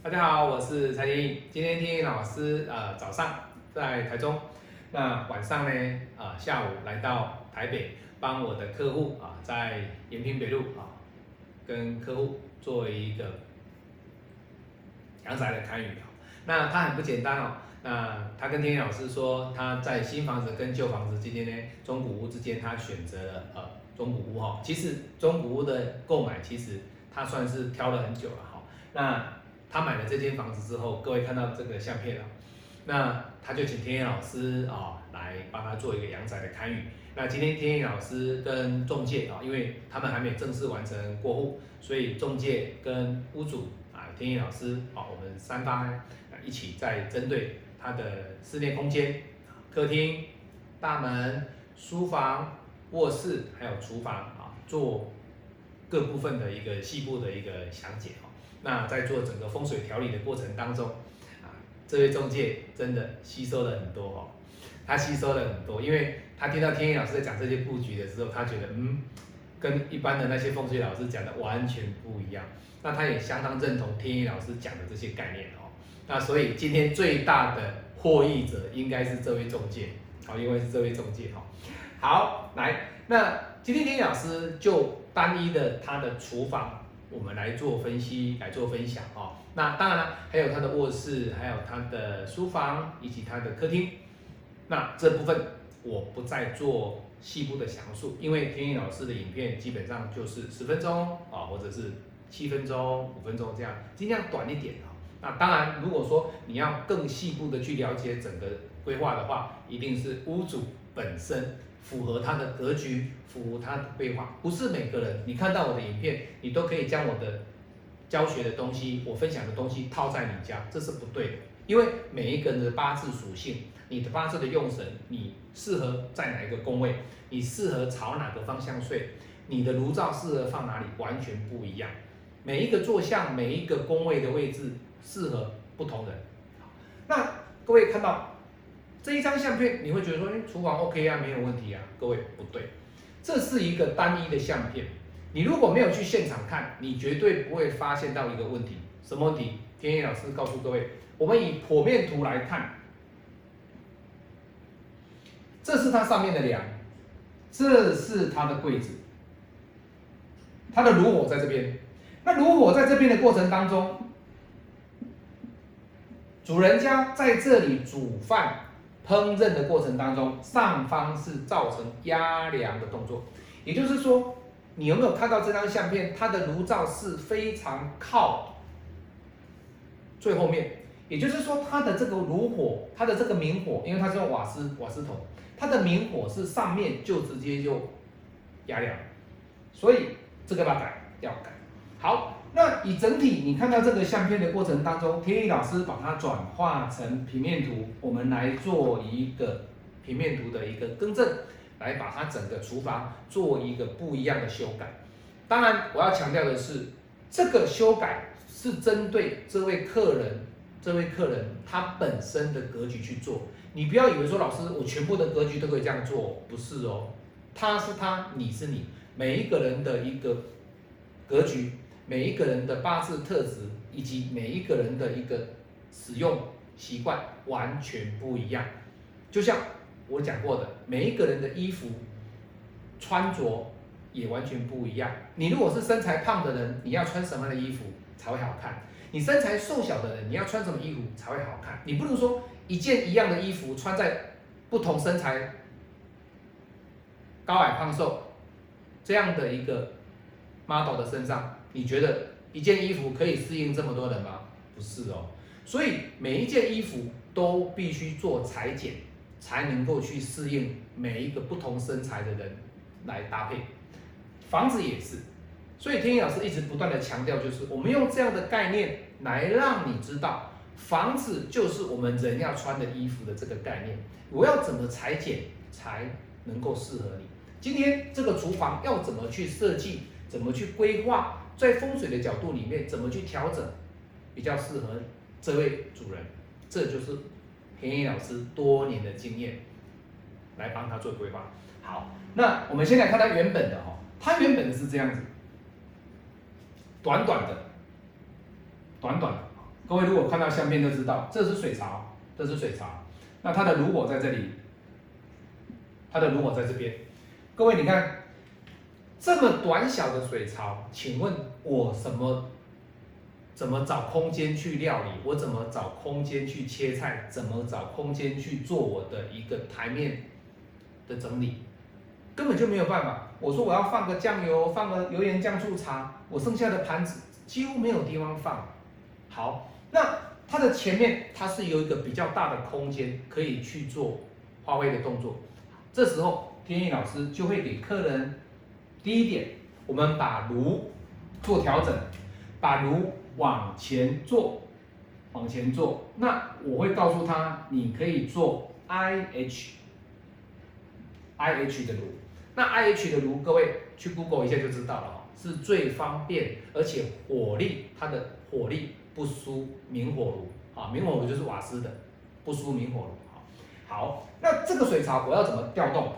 [0.00, 1.42] 大家好，我是蔡天意。
[1.50, 3.34] 今天天意老师呃早上
[3.74, 4.40] 在台中，
[4.92, 10.94] 那晚上呢啊下午来到台北，帮我的客户啊在延平北路啊
[11.66, 13.24] 跟客户做一个
[15.26, 15.88] 阳宅的参与。
[16.46, 23.62] 那他很不简单哦，那他跟天意老师说他在新房子跟旧房子之间呢，中古屋之间他选择了呃
[23.96, 24.60] 中古屋哈。
[24.62, 28.62] 其实中古屋的购买其实他算是挑了很久了哈。
[28.92, 29.37] 那
[29.70, 32.24] 他买了这间房子之后，各位看到这个相片了，
[32.86, 36.84] 那他就请天野老师啊来帮他做一个阳宅的看预。
[37.14, 46.00] 那今天天野老师跟中介啊，因为他们还没有正式完成过户，所以中介跟屋主啊，天野老师啊，我们三方
[46.44, 49.22] 一起在针对他的室内空间、
[49.74, 50.24] 客厅、
[50.80, 52.56] 大门、书房、
[52.92, 55.12] 卧室还有厨房啊，做
[55.88, 58.27] 各部分的一个细部的一个详解哈。
[58.62, 60.86] 那在做整个风水调理的过程当中，
[61.42, 61.54] 啊，
[61.86, 64.28] 这位中介真的吸收了很多哦，
[64.86, 69.02] 他吸收了很多，因为他听到天意老师在讲这些布局的时候，他觉得嗯，
[69.60, 72.44] 跟一般的那些风水老师讲的完全不一样，
[72.82, 75.70] 那他也相当认同天意老师讲的这些概念哦，
[76.08, 79.90] 那所以今天最大的获益者应该是这位中介，
[80.26, 81.42] 好，因为是这位中介哈，
[82.00, 86.77] 好，来，那今天天意老师就单一的他的厨房。
[87.10, 89.32] 我们来做分析，来做分享哦。
[89.54, 93.90] 那当然了，还有他的卧室，还有他的书房，以及他的客厅。
[94.68, 95.40] 那这部分
[95.82, 101.92] 我不再做细部的详述，因为天意老师的影片基本上就是十分钟啊，或者是
[102.28, 104.92] 七分钟、五分钟这样，尽量短一点啊。
[105.20, 108.46] 那当然，如果说你要更细部的去了解整个
[108.84, 111.58] 规划的话，一定是屋主本身。
[111.82, 115.22] 符合他的格局，符合他的规划，不是每个人。
[115.26, 117.42] 你看到我的影片，你都可以将我的
[118.08, 121.32] 教学的东西，我分享的东西套在你家，这是不对的。
[121.66, 126.96] 因为每一个人的八字属性，你的八字的用神，你适合在哪一个宫位，
[127.30, 129.10] 你适合朝哪个方向睡，
[129.46, 131.88] 你的炉灶适合放哪里，完全不一样。
[132.44, 134.72] 每一个坐向，每一个宫位的位置，
[135.02, 136.14] 适合不同人。
[137.06, 137.30] 那
[137.64, 138.34] 各位看到。
[139.02, 141.80] 这一张相片，你会觉得说，哎，厨房 OK 啊，没有问题啊。
[141.98, 142.70] 各位不对，
[143.22, 144.86] 这是一个单一的相片。
[145.32, 148.76] 你如果没有去现场看，你绝对不会发现到一个问题。
[149.02, 149.58] 什么问题？
[149.80, 152.74] 天野老师告诉各位，我们以剖面图来看，
[155.62, 156.60] 这是它上面的梁，
[157.50, 158.90] 这是它的柜子，
[160.74, 161.78] 它的炉火在这边。
[162.24, 164.02] 那炉火在这边的过程当中，
[166.44, 168.64] 主人家在这里煮饭。
[169.08, 173.22] 烹饪的过程当中，上方是造成压梁的动作，
[173.64, 174.36] 也就是说，
[174.74, 176.14] 你有没有看到这张相片？
[176.14, 178.54] 它的炉灶是非常靠
[180.20, 180.72] 最后面，
[181.08, 185.16] 也就是说，它的这个炉火，它的这个明火，因为它是用瓦斯瓦斯桶，
[185.56, 187.80] 它的明火是上面就直接就
[188.66, 188.94] 压梁，
[189.72, 190.08] 所以
[190.46, 191.50] 这个要改，要改。
[191.98, 192.34] 好。
[192.54, 199.66] 那以整体你看到这个相片的过程当中，天意老师把它转化成平面图，我们来做一个
[200.04, 201.28] 平面图的一个更正，
[201.78, 205.00] 来把它整个厨房做一个不一样的修改。
[205.46, 206.86] 当然，我要强调的是，
[207.30, 210.40] 这个修改是针对这位客人，
[210.80, 213.42] 这位客人他本身的格局去做。
[213.74, 217.08] 你不要以为说老师我全部的格局都可以这样做，不是哦。
[217.54, 220.36] 他是他，你是你，每一个人的一个
[221.28, 221.72] 格局。
[222.08, 225.48] 每一个人的八字特质以及每一个人的一个
[225.92, 226.38] 使用
[226.74, 228.64] 习惯完全不一样，
[229.30, 229.58] 就像
[230.08, 231.88] 我讲过的，每一个人的衣服
[232.98, 233.70] 穿着
[234.14, 235.10] 也完全不一样。
[235.34, 237.84] 你如果是身材胖的人，你要穿什么样的衣服
[238.16, 238.82] 才会好看？
[239.10, 241.80] 你身材瘦小的人，你要穿什么衣服才会好看？
[241.84, 244.32] 你不能说一件一样的衣服穿在
[244.70, 245.52] 不同身材、
[247.44, 248.32] 高矮胖瘦
[249.04, 249.92] 这样的一个
[250.66, 251.57] model 的身上。
[251.72, 254.40] 你觉得一件衣服可以适应这么多人吗？
[254.74, 255.26] 不是哦，
[255.64, 258.92] 所以每一件衣服都必须做裁剪，
[259.40, 262.56] 才能够去适应每一个不同身材的人
[263.06, 263.56] 来搭配。
[264.48, 265.16] 房子也是，
[265.78, 273.98] 所以天意老师一直不断的强调，就是我们用这样的概念来让你知道，房子就是我们人要穿的衣服的这个概念。
[274.30, 275.40] 我要怎么裁剪
[275.72, 276.04] 才
[276.44, 277.24] 能够适合你？
[277.60, 280.00] 今天这个厨房要怎么去设计？
[280.28, 281.42] 怎么去规划？
[281.58, 283.62] 在风水的角度里面，怎么去调整
[284.34, 284.94] 比较适合
[285.42, 286.24] 这位主人？
[286.70, 287.18] 这就是
[287.80, 289.58] 田野老师多年的经验
[290.56, 291.50] 来帮他做规划。
[291.82, 295.20] 好，那我们先来看他原本的哈，他原本是这样子，
[297.02, 297.56] 短短的，
[299.00, 299.38] 短短的，
[299.88, 303.04] 各位如果看到相片就知道，这是水槽，这是水槽。
[303.42, 304.50] 那它的炉火在这里，
[306.12, 306.94] 它的炉火在这边。
[307.54, 308.24] 各位你看，
[309.20, 311.32] 这么短小的水槽，请问
[311.62, 312.44] 我什么？
[313.54, 315.10] 怎么找空间去料理？
[315.24, 317.26] 我怎么找空间去切菜？
[317.28, 320.22] 怎么找空间去做我的一个台面
[321.08, 321.56] 的整理？
[322.36, 323.26] 根本就没有办法。
[323.40, 328.64] 我说我要放个酱油，放个油盐酱醋茶，我剩下的盘子几乎没有地方放。
[329.28, 330.16] 好，那
[330.46, 334.20] 它的前面它是有一个比较大的空间可以去做
[334.64, 335.34] 花卉的动作。
[335.92, 338.38] 这时候天意老师就会给客人
[339.02, 339.48] 第一点，
[339.86, 340.90] 我们把炉
[341.42, 341.92] 做调整，
[342.60, 343.12] 把炉。
[343.38, 344.62] 往前做，
[345.30, 346.08] 往前做。
[346.16, 352.00] 那我会告诉他，你可以做 I H，I H 的炉。
[352.56, 360.90] 那 I H 的炉，各位去 Google 一下就知道了是最方便，而且火力它的火力不输明火炉啊。
[360.92, 361.88] 明火炉就是瓦斯的，
[362.44, 363.10] 不输明火炉。
[363.86, 366.12] 好，那这个水槽我要怎么调动？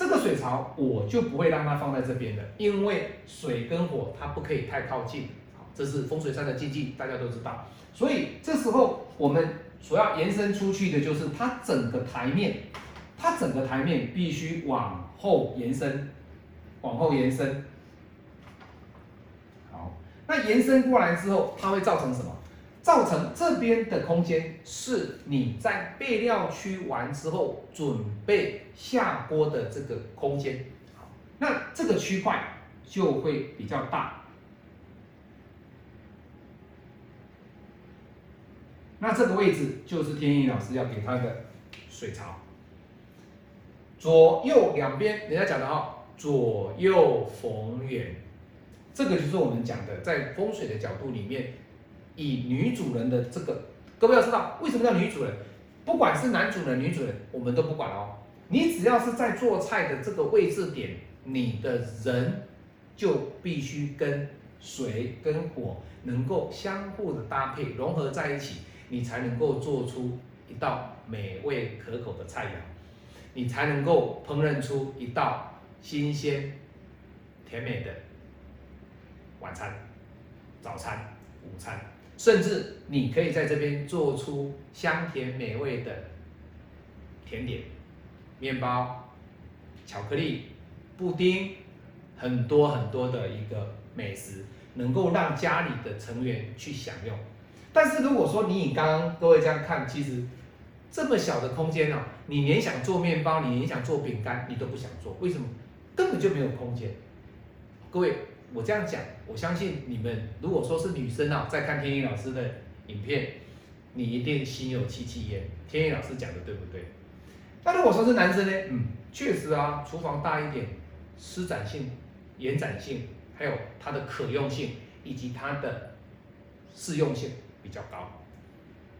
[0.00, 5.28] 这个水槽我就不会让它放在这边的，因为水跟火它不可以太靠近。
[5.74, 7.66] 这是风水上的禁忌，大家都知道。
[7.92, 9.46] 所以这时候我们
[9.78, 12.62] 所要延伸出去的就是它整个台面，
[13.18, 16.08] 它整个台面必须往后延伸，
[16.80, 17.62] 往后延伸。
[19.70, 19.92] 好，
[20.26, 22.34] 那延伸过来之后，它会造成什么？
[22.82, 30.64] 造成这边的空间是你在备料区完之后准备下锅的这个空间。
[31.38, 32.42] 那这个区块
[32.84, 34.24] 就会比较大。
[38.98, 41.44] 那这个位置就是天意老师要给他的
[41.88, 42.36] 水槽，
[43.98, 48.14] 左右两边，人家讲的哈，左右逢源，
[48.92, 51.54] 这个就是我们讲的，在风水的角度里面，
[52.16, 53.62] 以女主人的这个，
[53.98, 55.32] 各位要知道，为什么叫女主人？
[55.84, 58.16] 不管是男主人、女主人，我们都不管哦，
[58.48, 62.46] 你只要是在做菜的这个位置点，你的人
[62.96, 64.28] 就必须跟
[64.60, 68.60] 水跟火能够相互的搭配融合在一起。
[68.92, 70.18] 你才能够做出
[70.48, 72.48] 一道美味可口的菜肴，
[73.34, 76.52] 你才能够烹饪出一道新鲜
[77.48, 77.90] 甜美的
[79.38, 79.72] 晚餐、
[80.60, 81.14] 早餐、
[81.44, 81.80] 午餐，
[82.20, 85.90] 甚至你可以在这边做出香甜美味的
[87.24, 87.62] 甜点、
[88.38, 89.10] 面包、
[89.86, 90.42] 巧克力、
[90.98, 91.52] 布丁，
[92.18, 94.44] 很多很多的一个美食，
[94.74, 97.18] 能够让家里的成员去享用。
[97.72, 100.22] 但是如果说你以刚刚各位这样看，其实
[100.92, 105.46] 这么小的空间哦，你连想做面包，你连想做饼干，你都不想做，为什么？
[105.96, 106.90] 根本就没有空间。
[107.90, 108.14] 各位，
[108.52, 112.42] 我这样讲，我相信你们如果说是女生啊，在看天意老师的
[112.86, 113.32] 影片，
[113.94, 115.42] 你一定心有戚戚焉。
[115.68, 116.84] 天意老师讲的对不对？
[117.64, 118.52] 那如果说是男生呢？
[118.70, 120.66] 嗯，确实啊，厨房大一点，
[121.18, 121.90] 施展性、
[122.38, 124.70] 延展性，还有它的可用性
[125.04, 125.92] 以及它的
[126.74, 127.30] 适用性。
[127.62, 128.10] 比较高，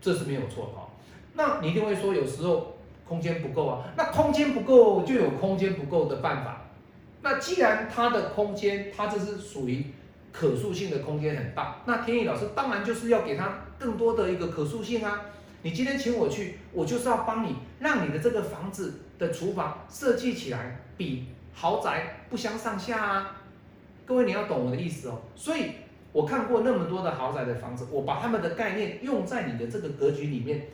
[0.00, 0.88] 这是没有错哈。
[1.34, 3.92] 那你一定会说，有时候空间不够啊。
[3.98, 6.65] 那空间不够就有空间不够的办法。
[7.22, 9.84] 那既然它的空间，它这是属于
[10.32, 15.22] 可塑性的空间很大，那天意老师当然就是要给他更多的一个可塑性啊。
[15.62, 23.36] 你今天请我去，我就是要帮你，让你的这个房子的厨房设计起来比豪宅不相上下啊。
[24.04, 25.20] 各位你要懂我的意思哦。
[25.34, 25.70] 所以。
[26.12, 30.66] 我看过那么多的豪宅的房子，我把他们的概念用在你的这个格局里面，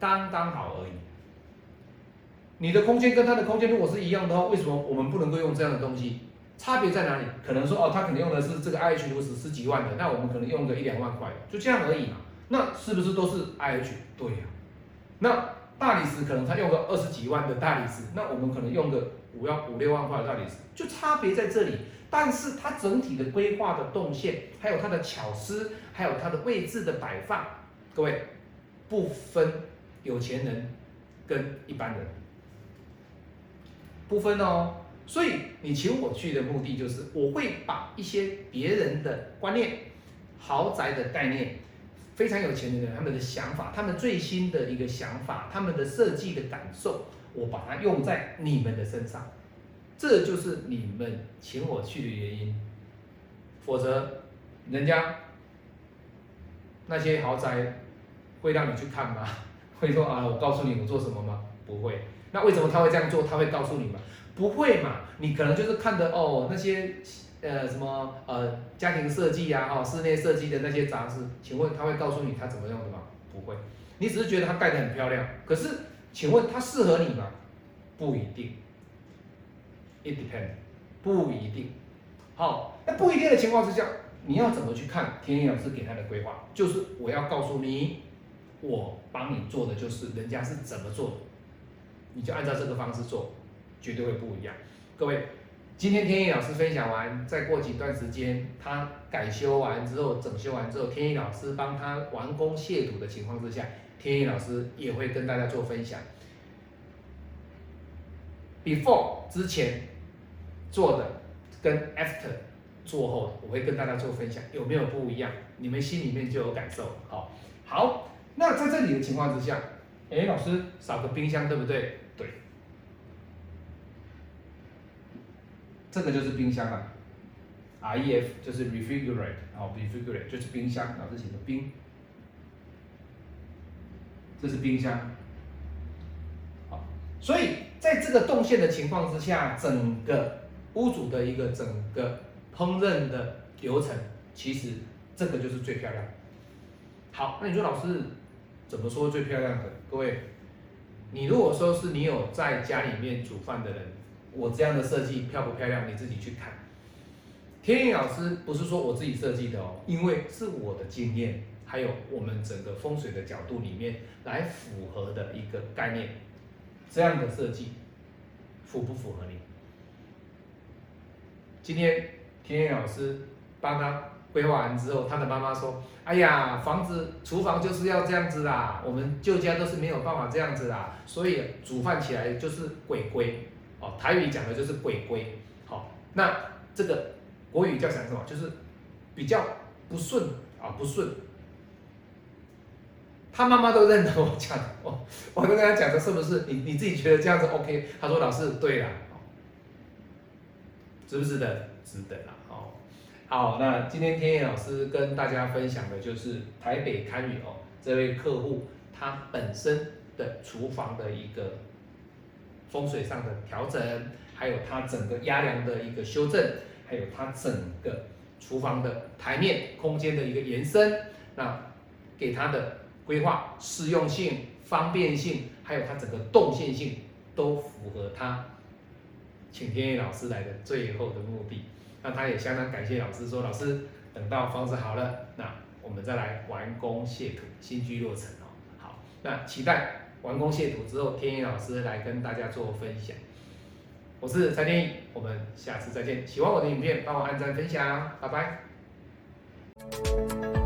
[0.00, 0.92] 刚刚好而已。
[2.58, 6.20] 你的空间跟他的空间如果是一样的话，为什么我们不能够用这样的东西？
[6.58, 7.24] 差别在哪里？
[7.46, 12.16] 可能说哦，他可能用的是这个 IH 炉石十几万的，那我们可能用个一两万块，就这样而已嘛。
[12.48, 13.90] 那是不是都是 IH？
[14.16, 14.38] 对呀。
[15.18, 21.76] 那大理石可能他用个二十几万的大理石，那我们可能用个五要五六万块的大理石，就差别在这里。
[22.08, 27.44] 但是它整体的规划的动线，还有它的巧思，还有它的位置的摆放，
[27.94, 28.22] 各位
[28.88, 29.52] 不分
[30.04, 30.72] 有钱人
[31.26, 32.06] 跟一般人，
[34.08, 34.74] 不分哦。
[35.06, 39.78] 所以你请我去的目的就是，我会把一些别人的观念、
[40.38, 41.60] 豪宅的概念、
[42.16, 49.30] 非常有钱的人他们的想法、他们最新的一个想法、他们的设计的感受，我把它用在你们的身上。
[49.96, 52.54] 这就是你们请我去的原因，
[53.64, 54.24] 否则
[54.70, 55.14] 人家
[56.88, 57.80] 那些豪宅
[58.42, 59.26] 会让你去看吗？
[59.78, 61.44] 会说啊，我告诉你我做什么吗？
[61.64, 62.00] 不会。
[62.36, 63.22] 那为什么他会这样做？
[63.22, 63.98] 他会告诉你吗？
[64.34, 65.00] 不会嘛？
[65.16, 66.96] 你可能就是看的哦，那些
[67.40, 72.98] 呃什么呃家庭设计呀、哦室内设计的那些杂志，请问他会告诉你他怎么用的吗？
[73.32, 73.56] 不会，
[73.96, 75.70] 你只是觉得它盖得很漂亮，可是
[76.12, 77.26] 请问它适合你吗？
[77.96, 78.52] 不一定
[80.04, 80.50] ，it depends，
[81.02, 81.70] 不一定。
[82.34, 83.86] 好，那不一定的情况之下，
[84.26, 86.44] 你要怎么去看天意老师给他的规划？
[86.52, 88.02] 就是我要告诉你，
[88.60, 91.16] 我帮你做的就是人家是怎么做的，
[92.16, 93.34] 你就按照这个方式做，
[93.82, 94.54] 绝对会不一样。
[94.96, 95.26] 各位，
[95.76, 103.66] 今天天意老师分享完，再过几段时间，他改修完之后，整修完之后，天意老师帮他完工卸土的情况之下，
[104.00, 106.00] 天意老师也会跟大家做分享。
[108.64, 109.82] Before 之前
[110.72, 111.20] 做的
[111.62, 112.30] 跟 After
[112.86, 115.30] 做后的，我会跟大家做分享，有没有不一样？
[115.58, 116.96] 你们心里面就有感受。
[117.08, 117.30] 好，
[117.66, 119.60] 好，那在这里的情况之下，
[120.08, 121.98] 哎，老师少个冰箱，对不对？
[122.16, 122.26] 对，
[125.96, 126.92] 这个就是冰箱啊
[127.80, 131.72] ，REF 就是 refrigerate，好，refrigerate 就是冰箱，老师写的冰，
[134.38, 135.10] 这是冰箱。
[136.68, 136.84] 好，
[137.18, 137.48] 所以
[137.80, 140.40] 在这个动线的情况之下，整个
[140.74, 142.20] 屋主的一个整个
[142.54, 143.96] 烹饪的流程，
[144.34, 144.72] 其实
[145.16, 146.04] 这个就是最漂亮。
[147.10, 148.02] 好，那你说老师
[148.68, 149.64] 怎么说最漂亮的？
[149.90, 150.20] 各位，
[151.12, 153.95] 你如果说是你有在家里面煮饭的人，
[154.36, 155.88] 我这样的设计漂不漂亮？
[155.90, 156.52] 你自己去看。
[157.62, 166.10] 天意老师不是说我自己设计的哦，因为是我的经验，还有我们整个风水的角度里面来符合的一个概念，
[166.90, 167.72] 这样的设计
[168.64, 169.38] 符不符合你？
[171.62, 172.08] 今天
[172.44, 173.18] 天意老师
[173.60, 174.00] 帮他
[174.32, 183.48] 规划完之后，他的妈妈说：“哎呀，房子厨房就是要这样子啦，我们旧家都是没有办法这样子啦，所以煮饭起来就是鬼鬼
[183.80, 185.38] 哦，台语讲的就是鬼龟。
[185.66, 186.36] 好，那
[186.74, 187.12] 这个
[187.50, 188.22] 国语叫讲什么？
[188.26, 188.50] 就是
[189.14, 189.44] 比较
[189.88, 190.24] 不顺
[190.60, 191.08] 啊，不顺。
[193.32, 196.44] 他妈妈都认得我讲的，我我都跟他讲的是不是？
[196.46, 197.88] 你你自己觉得这样子 OK？
[198.00, 198.88] 他说老师对啦，
[201.06, 201.68] 值不值得？
[201.84, 202.32] 值得啦。
[203.28, 211.58] 好，那今天天野老师跟大家分享的就是台北堪舆哦，这位客户他本身的厨房的一个
[212.68, 213.80] 风水上的调整，
[214.34, 216.42] 还有它整个压梁的一个修正，
[216.86, 218.04] 还有它整个
[218.38, 221.00] 厨房的台面空间的一个延伸，
[221.34, 221.60] 那
[222.18, 226.98] 给他的规划适用性、方便性，还有它整个动线性
[227.34, 228.44] 都符合他
[229.52, 231.62] 请天野老师来的最后的目的。
[232.02, 233.80] 那他也相当感谢老师，说老师
[234.14, 238.46] 等到房子好了，那我们再来完工卸土，新居落成哦。
[238.78, 243.14] 好，那期待完工卸土之后，天意老师来跟大家做分享。
[244.18, 246.26] 我是蔡天意，我们下次再见。
[246.26, 250.65] 喜欢我的影片，帮我按赞分享，拜拜。